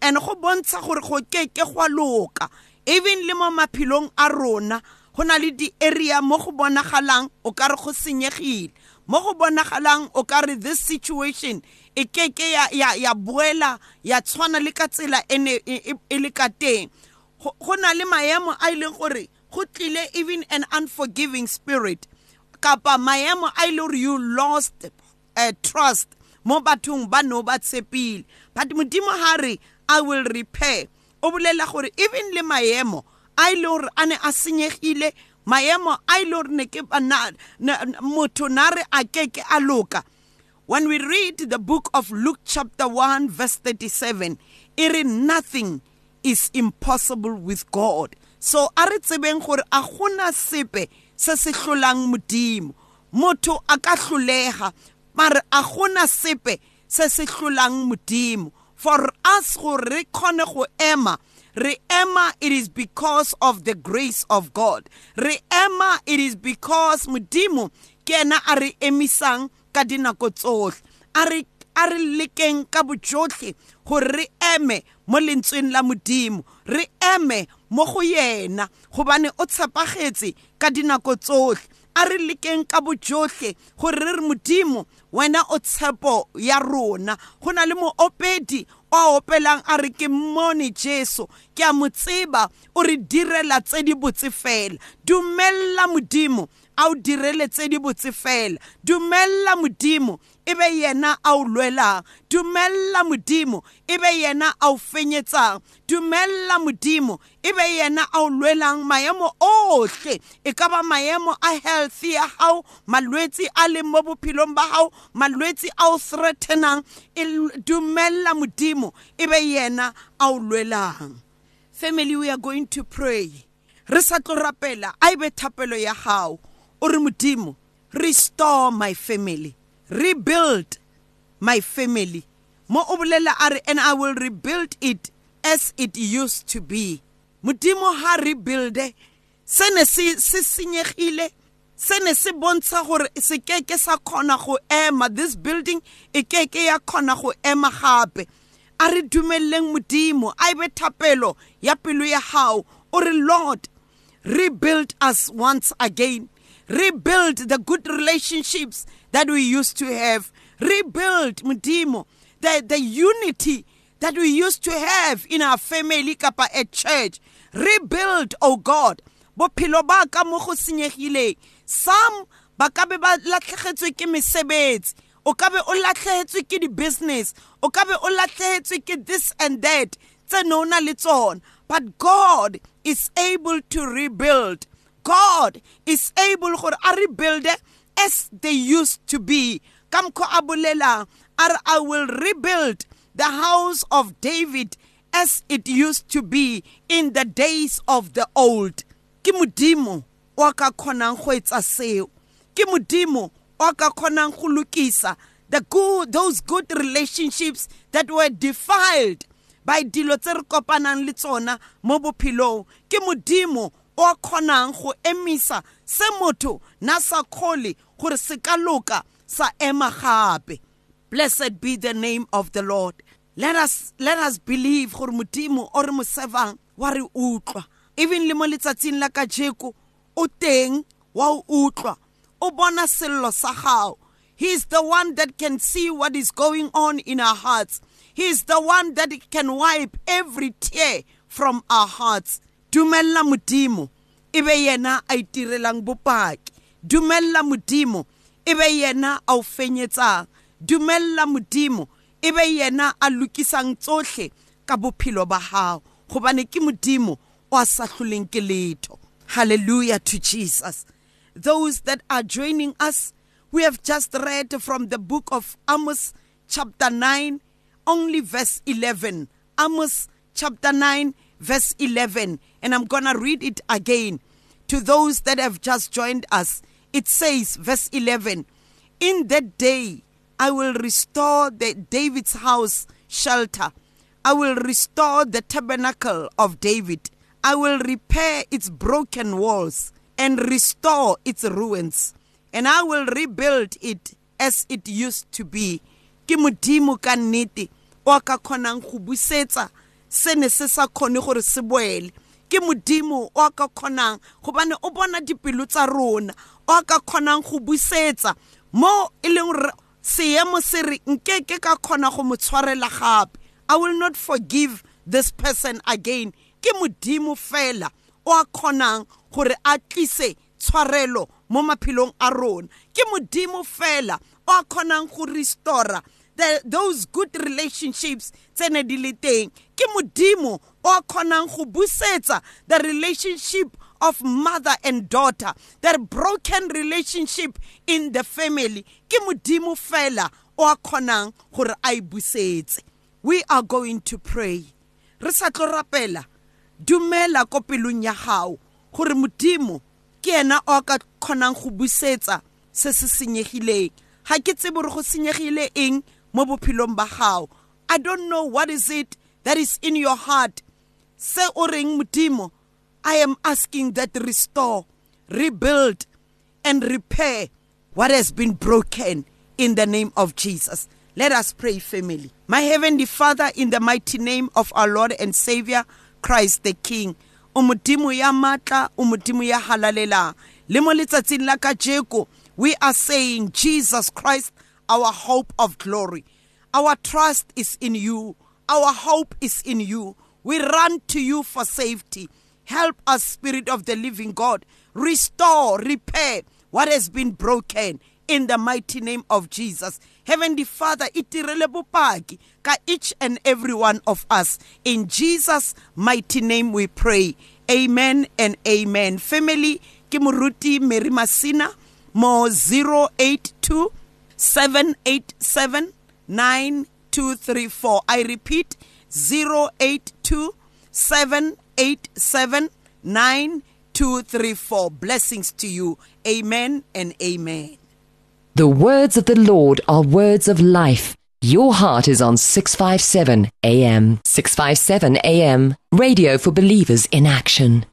and 0.02 0.16
go 0.16 0.34
bontsha 0.34 0.80
gore 0.80 1.00
go 1.00 1.20
keke 1.30 1.64
gwa 1.72 1.88
loka. 1.88 2.48
Even 2.86 3.26
le 3.26 3.34
mo 3.34 3.50
maphelong 3.50 4.10
a 4.16 4.28
rona 4.28 4.80
go 5.14 5.22
na 5.22 5.36
le 5.36 5.50
di-area 5.50 6.22
mo 6.22 6.38
go 6.38 6.52
bonagalang 6.52 7.30
o 7.44 7.52
ka 7.52 7.68
re 7.68 7.76
go 7.76 7.92
senyegile. 7.92 8.72
Mo 9.06 9.20
go 9.20 9.34
bonagalang 9.34 10.10
o 10.14 10.24
ka 10.24 10.40
re 10.40 10.54
this 10.54 10.80
situation 10.80 11.62
e 11.96 12.04
keke 12.04 12.50
ya, 12.52 12.68
ya, 12.72 12.94
ya 12.94 13.14
boela 13.14 13.78
ya 14.02 14.20
tshwana 14.20 14.62
le 14.62 14.72
ka 14.72 14.88
tsela 14.88 15.22
e 15.28 15.38
ne 15.38 15.58
e 15.66 16.18
le 16.18 16.30
ka 16.30 16.48
teng. 16.48 16.88
Go 17.38 17.74
na 17.74 17.92
le 17.92 18.04
maemo 18.04 18.52
a 18.60 18.70
ileng 18.72 18.96
gore 18.96 19.28
go 19.50 19.64
tlile 19.64 20.06
even 20.14 20.44
an 20.50 20.64
unforgiving 20.72 21.46
spirit 21.46 22.06
kapa 22.60 22.98
maemo 22.98 23.50
a 23.56 23.66
ile 23.66 23.76
gore 23.76 23.96
you 23.96 24.18
lost 24.18 24.90
uh, 25.36 25.52
trust 25.62 26.08
mo 26.44 26.60
bathong 26.60 27.08
ba 27.10 27.22
no 27.22 27.42
ba 27.42 27.58
tshepile. 27.58 28.24
But 28.54 28.68
modimo 28.70 29.10
ha 29.10 29.36
re 29.40 29.58
i 29.90 30.00
will 30.00 30.24
repair. 30.24 30.86
O 31.22 31.30
bolela 31.30 31.66
gore 31.70 31.90
even 31.98 32.34
le 32.34 32.42
maemo 32.42 33.04
a 33.36 33.50
ile 33.52 33.62
gore 33.62 33.88
a 33.96 34.06
ne 34.06 34.14
a 34.14 34.30
senyegile 34.32 35.12
maemo 35.46 35.98
a 36.08 36.20
ile 36.20 36.30
gore 36.30 36.48
ne 36.48 36.66
ke 36.66 36.80
motho 38.00 38.48
na 38.48 38.70
re 38.70 38.82
a 38.92 39.04
keke 39.04 39.42
a 39.50 39.60
loka. 39.60 40.02
When 40.66 40.88
we 40.88 40.98
read 40.98 41.38
the 41.50 41.58
book 41.58 41.90
of 41.92 42.10
luke 42.12 42.38
chapter 42.44 42.86
1 42.86 43.28
verse 43.28 43.56
37 43.56 44.38
e 44.76 44.88
re 44.88 45.02
nothing 45.02 45.82
is 46.22 46.50
impossible 46.54 47.34
with 47.34 47.68
god. 47.72 48.14
So 48.38 48.68
a 48.76 48.86
re 48.88 48.98
tsebeng 48.98 49.44
gore 49.44 49.64
a 49.72 49.82
gona 49.82 50.30
sepe 50.32 50.88
se 51.16 51.34
se 51.34 51.52
hlolang 51.52 52.14
modimo. 52.14 52.74
Motho 53.12 53.58
a 53.68 53.76
ka 53.78 53.96
hlolega 53.96 54.72
mare 55.14 55.42
a 55.50 55.62
gona 55.62 56.06
sepe 56.06 56.60
se 56.86 57.08
se 57.08 57.26
hlolang 57.26 57.90
modimo 57.90 58.52
for 58.80 59.12
us 59.36 59.58
gore 59.60 59.84
re 59.84 60.04
kgone 60.04 60.44
go 60.54 60.64
ema 60.80 61.18
re 61.54 61.76
ema 61.90 62.32
it 62.40 62.50
is 62.50 62.70
because 62.70 63.34
of 63.42 63.64
the 63.64 63.74
grace 63.74 64.24
of 64.30 64.54
god. 64.54 64.88
Re 65.16 65.36
ema 65.52 66.00
it 66.06 66.18
is 66.18 66.34
because 66.34 67.06
modimo 67.06 67.68
ke 68.06 68.14
ena 68.22 68.40
a 68.48 68.56
re 68.56 68.72
emisang 68.80 69.50
ka 69.74 69.84
dinako 69.84 70.30
tsotlhe 70.32 70.80
a 71.14 71.28
re 71.28 71.44
a 71.76 71.90
re 71.90 71.98
lekeng 72.18 72.64
ka 72.70 72.82
bojotlhe 72.82 73.54
gore 73.84 74.08
re 74.16 74.26
eme 74.56 74.80
mo 75.06 75.18
lentsweng 75.20 75.70
la 75.72 75.82
modimo. 75.82 76.42
Re 76.64 76.86
eme 77.00 77.46
mo 77.68 77.84
go 77.84 78.00
yena 78.00 78.66
gobane 78.94 79.28
o 79.38 79.44
tshepagetse 79.44 80.32
ka 80.58 80.70
dinako 80.70 81.20
tsotlhe 81.20 81.68
a 82.00 82.08
re 82.08 82.18
lekeng 82.18 82.64
ka 82.64 82.80
bojotlhe 82.80 83.54
gore 83.76 83.98
re 84.00 84.12
re 84.16 84.22
modimo 84.24 84.86
wena 85.12 85.42
o 85.50 85.58
tshepo 85.58 86.28
ya 86.34 86.58
rona. 86.58 87.16
Go 87.40 87.52
na 87.52 87.66
le 87.66 87.74
moopedi 87.74 88.66
o 88.92 89.16
opelang 89.18 89.62
a 89.66 89.76
re 89.76 89.90
ke 89.90 90.08
mmone 90.08 90.70
jesu. 90.72 91.28
Ke 91.54 91.64
a 91.68 91.72
mo 91.72 91.88
tseba 91.88 92.48
o 92.74 92.82
re 92.82 92.96
direla 92.96 93.60
tse 93.60 93.82
di 93.82 93.94
botse 93.94 94.30
fela. 94.30 94.78
Dumella 95.04 95.86
modimo 95.92 96.48
a 96.76 96.88
o 96.88 96.94
direle 96.94 97.48
tse 97.48 97.68
di 97.68 97.78
botse 97.78 98.12
fela. 98.12 98.58
Dumella 98.82 99.56
modimo 99.56 100.18
e 100.50 100.54
be 100.54 100.66
yena 100.80 101.16
a 101.22 101.34
o 101.34 101.44
lwelang 101.44 102.02
dumella 102.28 103.04
modimo 103.04 103.62
e 103.86 103.96
be 103.98 104.10
yena 104.22 104.48
a 104.60 104.70
o 104.70 104.76
fenyetsang 104.76 105.62
dumella 105.86 106.58
modimo 106.58 107.20
e 107.42 107.52
be 107.52 107.66
yena 107.78 108.02
a 108.12 108.18
o 108.20 108.30
lwelang 108.30 108.82
maemo 108.84 109.30
otlhe 109.38 110.20
e 110.44 110.52
ka 110.52 110.68
ba 110.68 110.82
maemo 110.82 111.36
a 111.40 111.54
health 111.60 112.02
ya 112.02 112.26
gago 112.26 112.64
malwetse 112.86 113.46
a 113.54 113.68
leng 113.68 113.86
mo 113.86 114.02
bophelong 114.02 114.54
ba 114.54 114.66
gago 114.66 114.92
malwetse 115.14 115.68
a 115.78 115.88
o 115.88 115.98
threatenang. 115.98 116.82
Dumella 117.64 118.34
modimo 118.34 118.92
e 119.18 119.26
be 119.26 119.38
yena 119.54 119.94
a 120.18 120.26
o 120.30 120.38
lwelang. 120.38 121.20
Family 121.70 122.16
we 122.16 122.30
are 122.30 122.36
going 122.38 122.66
to 122.66 122.82
pray. 122.84 123.30
Re 123.88 124.00
sa 124.00 124.18
tlo 124.18 124.34
rapela 124.34 124.94
a 125.00 125.12
e 125.12 125.16
be 125.16 125.30
thapelo 125.30 125.78
ya 125.78 125.94
gago 125.94 126.38
o 126.82 126.88
re 126.88 126.98
modimo 126.98 127.56
restore 127.92 128.72
my 128.72 128.94
family. 128.94 129.59
Rebuild 129.90 130.78
my 131.40 131.60
family. 131.60 132.24
Mo 132.68 132.84
o 132.88 132.96
bolela 132.96 133.60
and 133.66 133.80
i 133.80 133.92
will 133.92 134.14
rebuild 134.14 134.76
it 134.80 135.10
as 135.44 135.74
it 135.76 135.96
used 135.96 136.46
to 136.46 136.60
be. 136.60 137.02
Modimo 137.44 137.94
ha 138.00 138.16
rebuilde. 138.18 138.94
Se 139.44 139.64
ne 139.74 139.84
se 139.84 140.14
senyegile. 140.14 141.30
Se 141.74 141.98
ne 141.98 142.14
se 142.14 142.30
bontsha 142.32 142.86
gore 142.86 143.08
se 143.16 143.38
keke 143.38 143.76
sa 143.76 143.96
kgona 143.96 144.38
go 144.44 144.58
ema. 144.70 145.08
This 145.08 145.34
building 145.34 145.82
e 146.14 146.22
keke 146.22 146.64
ya 146.66 146.78
kgona 146.78 147.20
go 147.20 147.32
ema 147.44 147.70
gape. 147.70 148.26
A 148.78 148.90
re 148.90 149.02
dumeleng 149.02 149.74
modimo 149.74 150.32
a 150.38 150.50
ebe 150.52 150.68
thapelo 150.68 151.36
ya 151.60 151.74
pelo 151.74 152.04
ya 152.04 152.20
gago 152.20 152.64
o 152.92 153.00
re 153.00 153.12
lord 153.12 153.68
rebuild 154.24 154.94
us 155.00 155.30
once 155.30 155.72
again 155.80 156.28
rebuild 156.70 157.36
the 157.48 157.58
good 157.58 157.86
relationships 157.88 158.86
that 159.12 159.28
we 159.28 159.42
used 159.42 159.76
to 159.78 159.86
have. 159.86 160.32
Rebuild 160.60 161.36
Mudimo 161.42 162.06
the 162.40 162.62
the 162.66 162.80
unity 162.80 163.66
that 164.00 164.14
we 164.14 164.28
used 164.28 164.64
to 164.64 164.70
have 164.70 165.26
in 165.28 165.42
our 165.42 165.58
family 165.58 166.14
kapa 166.14 166.48
at 166.54 166.72
church. 166.72 167.20
Rebuild 167.52 168.34
oh 168.40 168.56
god. 168.56 169.02
Bophelo 169.38 169.86
ba 169.86 170.06
ka 170.10 170.24
mo 170.24 170.38
go 170.38 170.52
senyegileng 170.52 171.36
some 171.66 172.24
ba 172.56 172.70
ka 172.70 172.86
be 172.86 172.96
ba 172.96 173.18
latlhegetswe 173.18 173.96
ke 173.96 174.06
mesebetsi. 174.06 174.94
O 175.26 175.34
ka 175.34 175.50
be 175.50 175.58
o 175.58 175.82
latlhegetswe 175.84 176.48
ke 176.48 176.60
di-business. 176.60 177.34
O 177.62 177.68
ka 177.68 177.84
be 177.84 177.94
o 177.94 178.16
latlhegetswe 178.16 178.84
ke 178.86 179.04
this 179.04 179.34
and 179.40 179.60
that. 179.62 179.96
Tse 180.28 180.42
ne 180.44 180.54
o 180.54 180.64
na 180.64 180.78
le 180.78 180.94
tsona. 180.94 181.40
But 181.68 181.98
god 181.98 182.60
is 182.84 183.10
able 183.16 183.60
to 183.70 183.86
rebuild 183.86 184.66
god 185.02 185.60
is 185.86 186.12
able 186.30 186.56
gore 186.56 186.76
a 186.84 186.96
rebuilde 186.96 187.54
as 187.98 188.30
they 188.32 188.52
used 188.52 189.06
to 189.06 189.18
be. 189.18 189.60
Ka 189.90 190.02
mokgwa 190.02 190.38
a 190.38 190.42
bolelang 190.42 191.06
i 191.38 191.78
will 191.78 192.06
rebuild 192.06 192.84
the 193.14 193.24
house 193.24 193.84
of 193.90 194.20
david 194.20 194.76
as 195.12 195.42
it 195.48 195.68
used 195.68 196.08
to 196.08 196.22
be 196.22 196.62
in 196.88 197.12
the 197.12 197.24
days 197.24 197.80
of 197.88 198.12
the 198.12 198.26
old. 198.36 198.84
Ke 199.22 199.32
modimo 199.32 200.04
wa 200.36 200.52
ka 200.52 200.70
kgonang 200.70 201.16
go 201.16 201.32
etsa 201.32 201.60
seo. 201.62 202.08
Ke 202.54 202.64
modimo 202.66 203.30
wa 203.58 203.72
ka 203.72 203.90
kgonang 203.90 204.32
go 204.32 204.48
lokisa 204.48 205.16
the 205.48 205.60
good 205.68 206.12
those 206.12 206.40
good 206.40 206.70
relationships 206.76 207.68
that 207.90 208.08
were 208.10 208.28
defiled 208.28 209.26
by 209.64 209.82
dilo 209.82 210.16
tse 210.16 210.32
re 210.34 210.42
kopanang 210.42 211.04
le 211.04 211.12
tsona 211.12 211.58
mo 211.82 211.98
bophelong. 211.98 212.64
Ke 212.88 213.00
modimo 213.02 213.72
o 214.00 214.14
kgonang 214.16 214.72
go 214.72 214.94
emisa 215.04 215.62
se 215.84 216.04
motho 216.18 216.60
na 216.80 216.98
sa 216.98 217.22
kgole 217.22 217.76
gore 217.98 218.16
se 218.16 218.36
ka 218.38 218.56
loka 218.56 219.02
sa 219.26 219.50
ema 219.60 219.90
gape. 219.90 220.60
Blessed 221.10 221.60
be 221.60 221.76
the 221.76 221.92
name 221.92 222.26
of 222.32 222.52
the 222.52 222.62
lord. 222.62 223.02
Let 223.36 223.56
us 223.56 223.92
let 223.98 224.18
us 224.18 224.38
believe 224.38 224.94
gore 224.94 225.12
modimo 225.12 225.68
o 225.74 225.82
re 225.82 225.92
mo 225.92 226.02
servang 226.02 226.56
wa 226.76 226.90
re 226.90 227.02
utlwa. 227.14 227.64
Even 227.96 228.26
le 228.26 228.34
mo 228.34 228.46
letsatsing 228.46 228.98
la 228.98 229.08
ka 229.08 229.26
jeko 229.26 229.74
o 230.16 230.26
teng 230.40 230.84
wa 231.12 231.28
o 231.28 231.44
utlwa. 231.48 231.96
O 232.40 232.50
bona 232.50 232.86
sello 232.86 233.30
sa 233.32 233.52
gago 233.52 233.98
he 234.40 234.52
is 234.52 234.64
the 234.66 234.82
one 234.82 235.16
that 235.16 235.36
can 235.36 235.58
see 235.58 235.90
what 235.90 236.16
is 236.16 236.30
going 236.30 236.70
on 236.72 236.98
in 237.00 237.20
our 237.20 237.36
hearts. 237.36 237.82
He 238.14 238.24
is 238.24 238.44
the 238.44 238.58
one 238.58 238.94
that 238.94 239.12
can 239.30 239.54
wipe 239.54 239.98
every 240.06 240.52
tear 240.60 241.02
from 241.28 241.62
our 241.68 241.86
hearts 241.86 242.40
dumella 242.70 243.24
modimo 243.24 243.88
e 244.32 244.42
be 244.42 244.64
yena 244.64 245.02
a 245.08 245.16
itirelang 245.16 245.82
bopaki. 245.82 246.52
Dumella 246.82 247.42
modimo 247.42 248.06
e 248.44 248.54
be 248.54 248.66
yena 248.80 249.20
a 249.26 249.34
o 249.34 249.42
fenyetsang. 249.42 250.26
Dumella 250.60 251.26
modimo 251.26 251.88
e 252.22 252.30
be 252.30 252.58
yena 252.58 252.94
a 253.00 253.10
lokisang 253.10 253.76
tsohle 253.76 254.30
ka 254.66 254.76
bophelo 254.76 255.26
ba 255.26 255.38
gago 255.38 255.82
gobane 256.08 256.44
ke 256.44 256.60
modimo 256.60 257.18
o 257.50 257.56
a 257.56 257.66
sa 257.66 257.86
hloleng 257.86 258.28
ke 258.30 258.40
letho. 258.40 258.98
Hallelujah 259.26 259.98
to 259.98 260.18
jesus. 260.18 260.86
Those 261.34 261.80
that 261.80 262.02
are 262.10 262.22
joining 262.22 262.74
us 262.80 263.12
we 263.52 263.62
have 263.62 263.82
just 263.82 264.14
read 264.14 264.62
from 264.62 264.88
the 264.88 264.98
book 264.98 265.28
of 265.32 265.56
amos 265.68 266.12
chapter 266.48 266.90
9 266.90 267.40
only 267.86 268.20
verse 268.20 268.62
11 268.66 269.28
amos 269.58 270.08
chapter 270.34 270.72
9 270.72 271.14
verse 271.40 271.74
11 271.78 272.38
and 272.62 272.74
i'm 272.74 272.84
going 272.84 273.04
to 273.04 273.18
read 273.18 273.42
it 273.42 273.60
again 273.68 274.20
to 274.68 274.80
those 274.80 275.20
that 275.22 275.38
have 275.38 275.60
just 275.60 275.90
joined 275.90 276.24
us 276.30 276.62
it 276.92 277.08
says 277.08 277.56
verse 277.56 277.88
11 277.88 278.46
in 279.00 279.26
that 279.28 279.58
day 279.58 280.02
I 280.42 280.50
will 280.50 280.72
restore 280.72 281.50
the 281.50 281.74
David's 281.74 282.32
house 282.32 282.86
shelter. 283.08 283.72
I 284.24 284.32
will 284.32 284.54
restore 284.54 285.26
the 285.26 285.42
tabernacle 285.42 286.30
of 286.38 286.60
David. 286.60 287.10
I 287.44 287.56
will 287.56 287.78
repair 287.80 288.44
its 288.50 288.70
broken 288.70 289.36
walls 289.36 289.92
and 290.16 290.40
restore 290.40 291.18
its 291.26 291.44
ruins. 291.44 292.14
And 292.54 292.66
I 292.66 292.82
will 292.82 293.04
rebuild 293.04 293.76
it 293.82 294.14
as 294.38 294.64
it 294.70 294.88
used 294.88 295.30
to 295.32 295.44
be. 295.44 295.82
Se 300.10 300.34
ne 300.34 300.48
se 300.50 300.68
sa 300.68 300.86
kgone 300.86 301.20
gore 301.22 301.42
se 301.42 301.62
boele. 301.62 302.10
Ke 302.50 302.58
modimo 302.60 303.30
o 303.34 303.50
ka 303.50 303.68
kgonang 303.68 304.18
gobane 304.42 304.74
o 304.82 304.90
bona 304.90 305.20
dipelo 305.20 305.66
tsa 305.66 305.86
rona 305.86 306.34
o 306.66 306.82
ka 306.82 306.98
kgonang 306.98 307.42
go 307.46 307.60
busetsa 307.60 308.34
mo 308.72 309.10
e 309.22 309.28
leng 309.28 309.54
seemo 310.02 310.60
se 310.60 310.82
re 310.82 310.98
nkeke 311.06 311.60
ka 311.62 311.76
kgona 311.76 312.10
go 312.10 312.22
mo 312.22 312.34
tshwarela 312.34 312.90
gape. 312.90 313.38
I 313.68 313.76
will 313.76 313.96
not 313.98 314.16
forgive 314.16 314.82
this 315.06 315.30
person 315.30 315.80
again. 315.86 316.32
Ke 316.60 316.74
modimo 316.74 317.38
fela 317.38 317.88
o 318.26 318.34
a 318.34 318.44
kgonang 318.46 319.06
gore 319.30 319.54
a 319.64 319.78
tlise 319.78 320.34
tshwarelo 320.58 321.28
mo 321.48 321.62
maphelong 321.62 322.12
a 322.20 322.34
rona. 322.34 322.68
Ke 322.92 323.06
modimo 323.14 323.62
fela 323.62 324.18
o 324.48 324.58
a 324.58 324.64
kgonang 324.64 325.08
go 325.08 325.24
restora 325.26 326.02
those 326.64 327.06
good 327.06 327.28
relationships 327.42 328.32
tse 328.54 328.68
ne 328.70 328.82
di 328.82 328.96
le 328.96 329.12
teng 329.12 329.50
ke 329.80 329.88
modimo 329.96 330.60
o 330.84 330.88
a 330.92 331.00
kgonang 331.00 331.48
go 331.48 331.64
busetsa 331.64 332.42
the 332.68 332.76
relationship 332.84 333.74
of 334.02 334.20
mother 334.22 334.76
and 334.84 335.08
daughter 335.08 335.52
that 335.80 336.10
broken 336.10 336.68
relationship 336.68 337.58
in 337.86 338.12
the 338.12 338.22
family. 338.22 338.84
Ke 339.08 339.16
modimo 339.24 339.72
fela 339.72 340.28
o 340.58 340.70
a 340.70 340.76
kgonang 340.76 341.32
gore 341.50 341.74
a 341.82 342.00
busetse. 342.00 342.80
We 343.22 343.42
are 343.48 343.62
going 343.62 344.02
to 344.02 344.18
pray. 344.18 344.64
Re 345.18 345.30
sa 345.30 345.48
tlo 345.48 345.72
rapela. 345.72 346.26
Dumela 346.82 347.48
ko 347.48 347.60
pelong 347.60 348.04
ya 348.04 348.12
gago 348.12 348.58
gore 348.92 349.14
modimo 349.16 349.80
ke 350.20 350.44
ena 350.44 350.60
o 350.66 350.80
ka 350.82 350.98
kgonang 351.20 351.56
go 351.56 351.70
busetsa 351.70 352.42
se 352.72 352.92
se 352.92 353.06
senyegileng. 353.08 353.90
Ga 354.28 354.36
ke 354.44 354.52
go 354.60 355.00
senyegile 355.00 355.70
eng 355.74 356.04
mo 356.34 356.44
bophelong 356.44 356.94
ba 356.94 357.06
gago 357.06 357.48
i 357.90 357.98
don't 357.98 358.28
know 358.28 358.44
what 358.44 358.70
is 358.70 358.88
it 358.88 359.16
that 359.44 359.56
is 359.56 359.78
in 359.82 359.96
your 359.96 360.16
heart 360.16 360.62
se 361.16 361.42
o 361.56 361.66
reng 361.66 361.98
modimo 361.98 362.50
I 363.02 363.14
am 363.14 363.36
asking 363.44 363.92
that 363.92 364.10
restore, 364.14 364.84
rebuild, 365.30 366.06
and 366.64 366.84
repair 366.84 367.48
what 367.94 368.10
has 368.10 368.30
been 368.30 368.52
broken 368.52 369.24
in 369.56 369.74
the 369.74 369.86
name 369.86 370.12
of 370.16 370.36
Jesus. 370.36 370.86
Let 371.16 371.32
us 371.32 371.52
pray, 371.52 371.78
family. 371.78 372.30
My 372.46 372.60
Heavenly 372.60 373.06
Father, 373.06 373.50
in 373.54 373.70
the 373.70 373.80
mighty 373.80 374.18
name 374.18 374.50
of 374.54 374.70
our 374.76 374.86
Lord 374.86 375.14
and 375.18 375.34
Savior, 375.34 375.84
Christ 376.20 376.62
the 376.62 376.74
King, 376.74 377.16
umudimo 377.56 378.16
ya 378.16 378.32
matla, 378.32 378.90
umudimo 378.98 379.42
ya 379.42 379.58
halalela. 379.58 380.34
Le 380.68 380.80
mo 380.80 380.92
letsatsing 380.92 381.44
la 381.46 381.56
kajeko, 381.56 382.26
we 382.56 382.74
are 382.82 382.92
saying, 382.92 383.50
Jesus 383.52 384.10
Christ, 384.10 384.52
our 384.90 385.10
hope 385.10 385.52
of 385.58 385.78
glory. 385.78 386.24
Our 386.74 386.96
trust 386.96 387.50
is 387.56 387.78
in 387.80 387.94
you. 387.94 388.36
Our 388.70 388.92
hope 388.92 389.34
is 389.40 389.62
in 389.62 389.80
you. 389.80 390.14
We 390.44 390.60
run 390.60 391.00
to 391.08 391.20
you 391.20 391.42
for 391.42 391.64
safety. 391.64 392.28
Help 392.66 393.02
us, 393.04 393.24
Spirit 393.24 393.68
of 393.68 393.84
the 393.84 393.96
living 393.96 394.30
God. 394.30 394.64
Restore, 394.94 395.78
repair 395.80 396.42
what 396.70 396.86
has 396.86 397.08
been 397.08 397.32
broken 397.32 397.98
in 398.28 398.46
the 398.46 398.56
mighty 398.56 399.00
name 399.00 399.24
of 399.28 399.50
Jesus. 399.50 399.98
Heavenly 400.22 400.62
Father, 400.62 401.06
itirele 401.06 401.66
bopaki 401.66 402.38
ka 402.62 402.76
each 402.86 403.12
and 403.20 403.40
every 403.44 403.74
one 403.74 404.00
of 404.06 404.24
us. 404.30 404.56
In 404.84 405.08
Jesus' 405.08 405.74
mighty 405.96 406.40
name 406.40 406.70
we 406.70 406.86
pray. 406.86 407.34
Amen 407.68 408.28
and 408.38 408.56
amen. 408.68 409.18
Family, 409.18 409.80
ke 410.08 410.22
moruti 410.22 410.80
Mary 410.80 411.10
Masina 411.10 411.74
mo 412.14 412.46
082 412.46 413.90
787 414.36 415.92
9234. 417.10 418.02
I 418.08 418.22
repeat 418.22 418.76
082 419.10 420.54
787 420.90 422.70
9234. 423.02 424.90
Blessings 424.90 425.52
to 425.52 425.66
you. 425.66 425.98
Amen 426.26 426.84
and 426.94 427.14
amen. 427.22 427.78
The 428.54 428.68
words 428.68 429.16
of 429.16 429.24
the 429.26 429.38
Lord 429.38 429.80
are 429.88 430.02
words 430.02 430.48
of 430.48 430.60
life. 430.60 431.16
Your 431.42 431.72
heart 431.72 432.06
is 432.06 432.20
on 432.20 432.36
657 432.36 433.50
AM. 433.64 434.20
657 434.24 435.16
AM. 435.24 435.74
Radio 435.92 436.36
for 436.36 436.50
believers 436.52 437.06
in 437.06 437.26
action. 437.26 437.86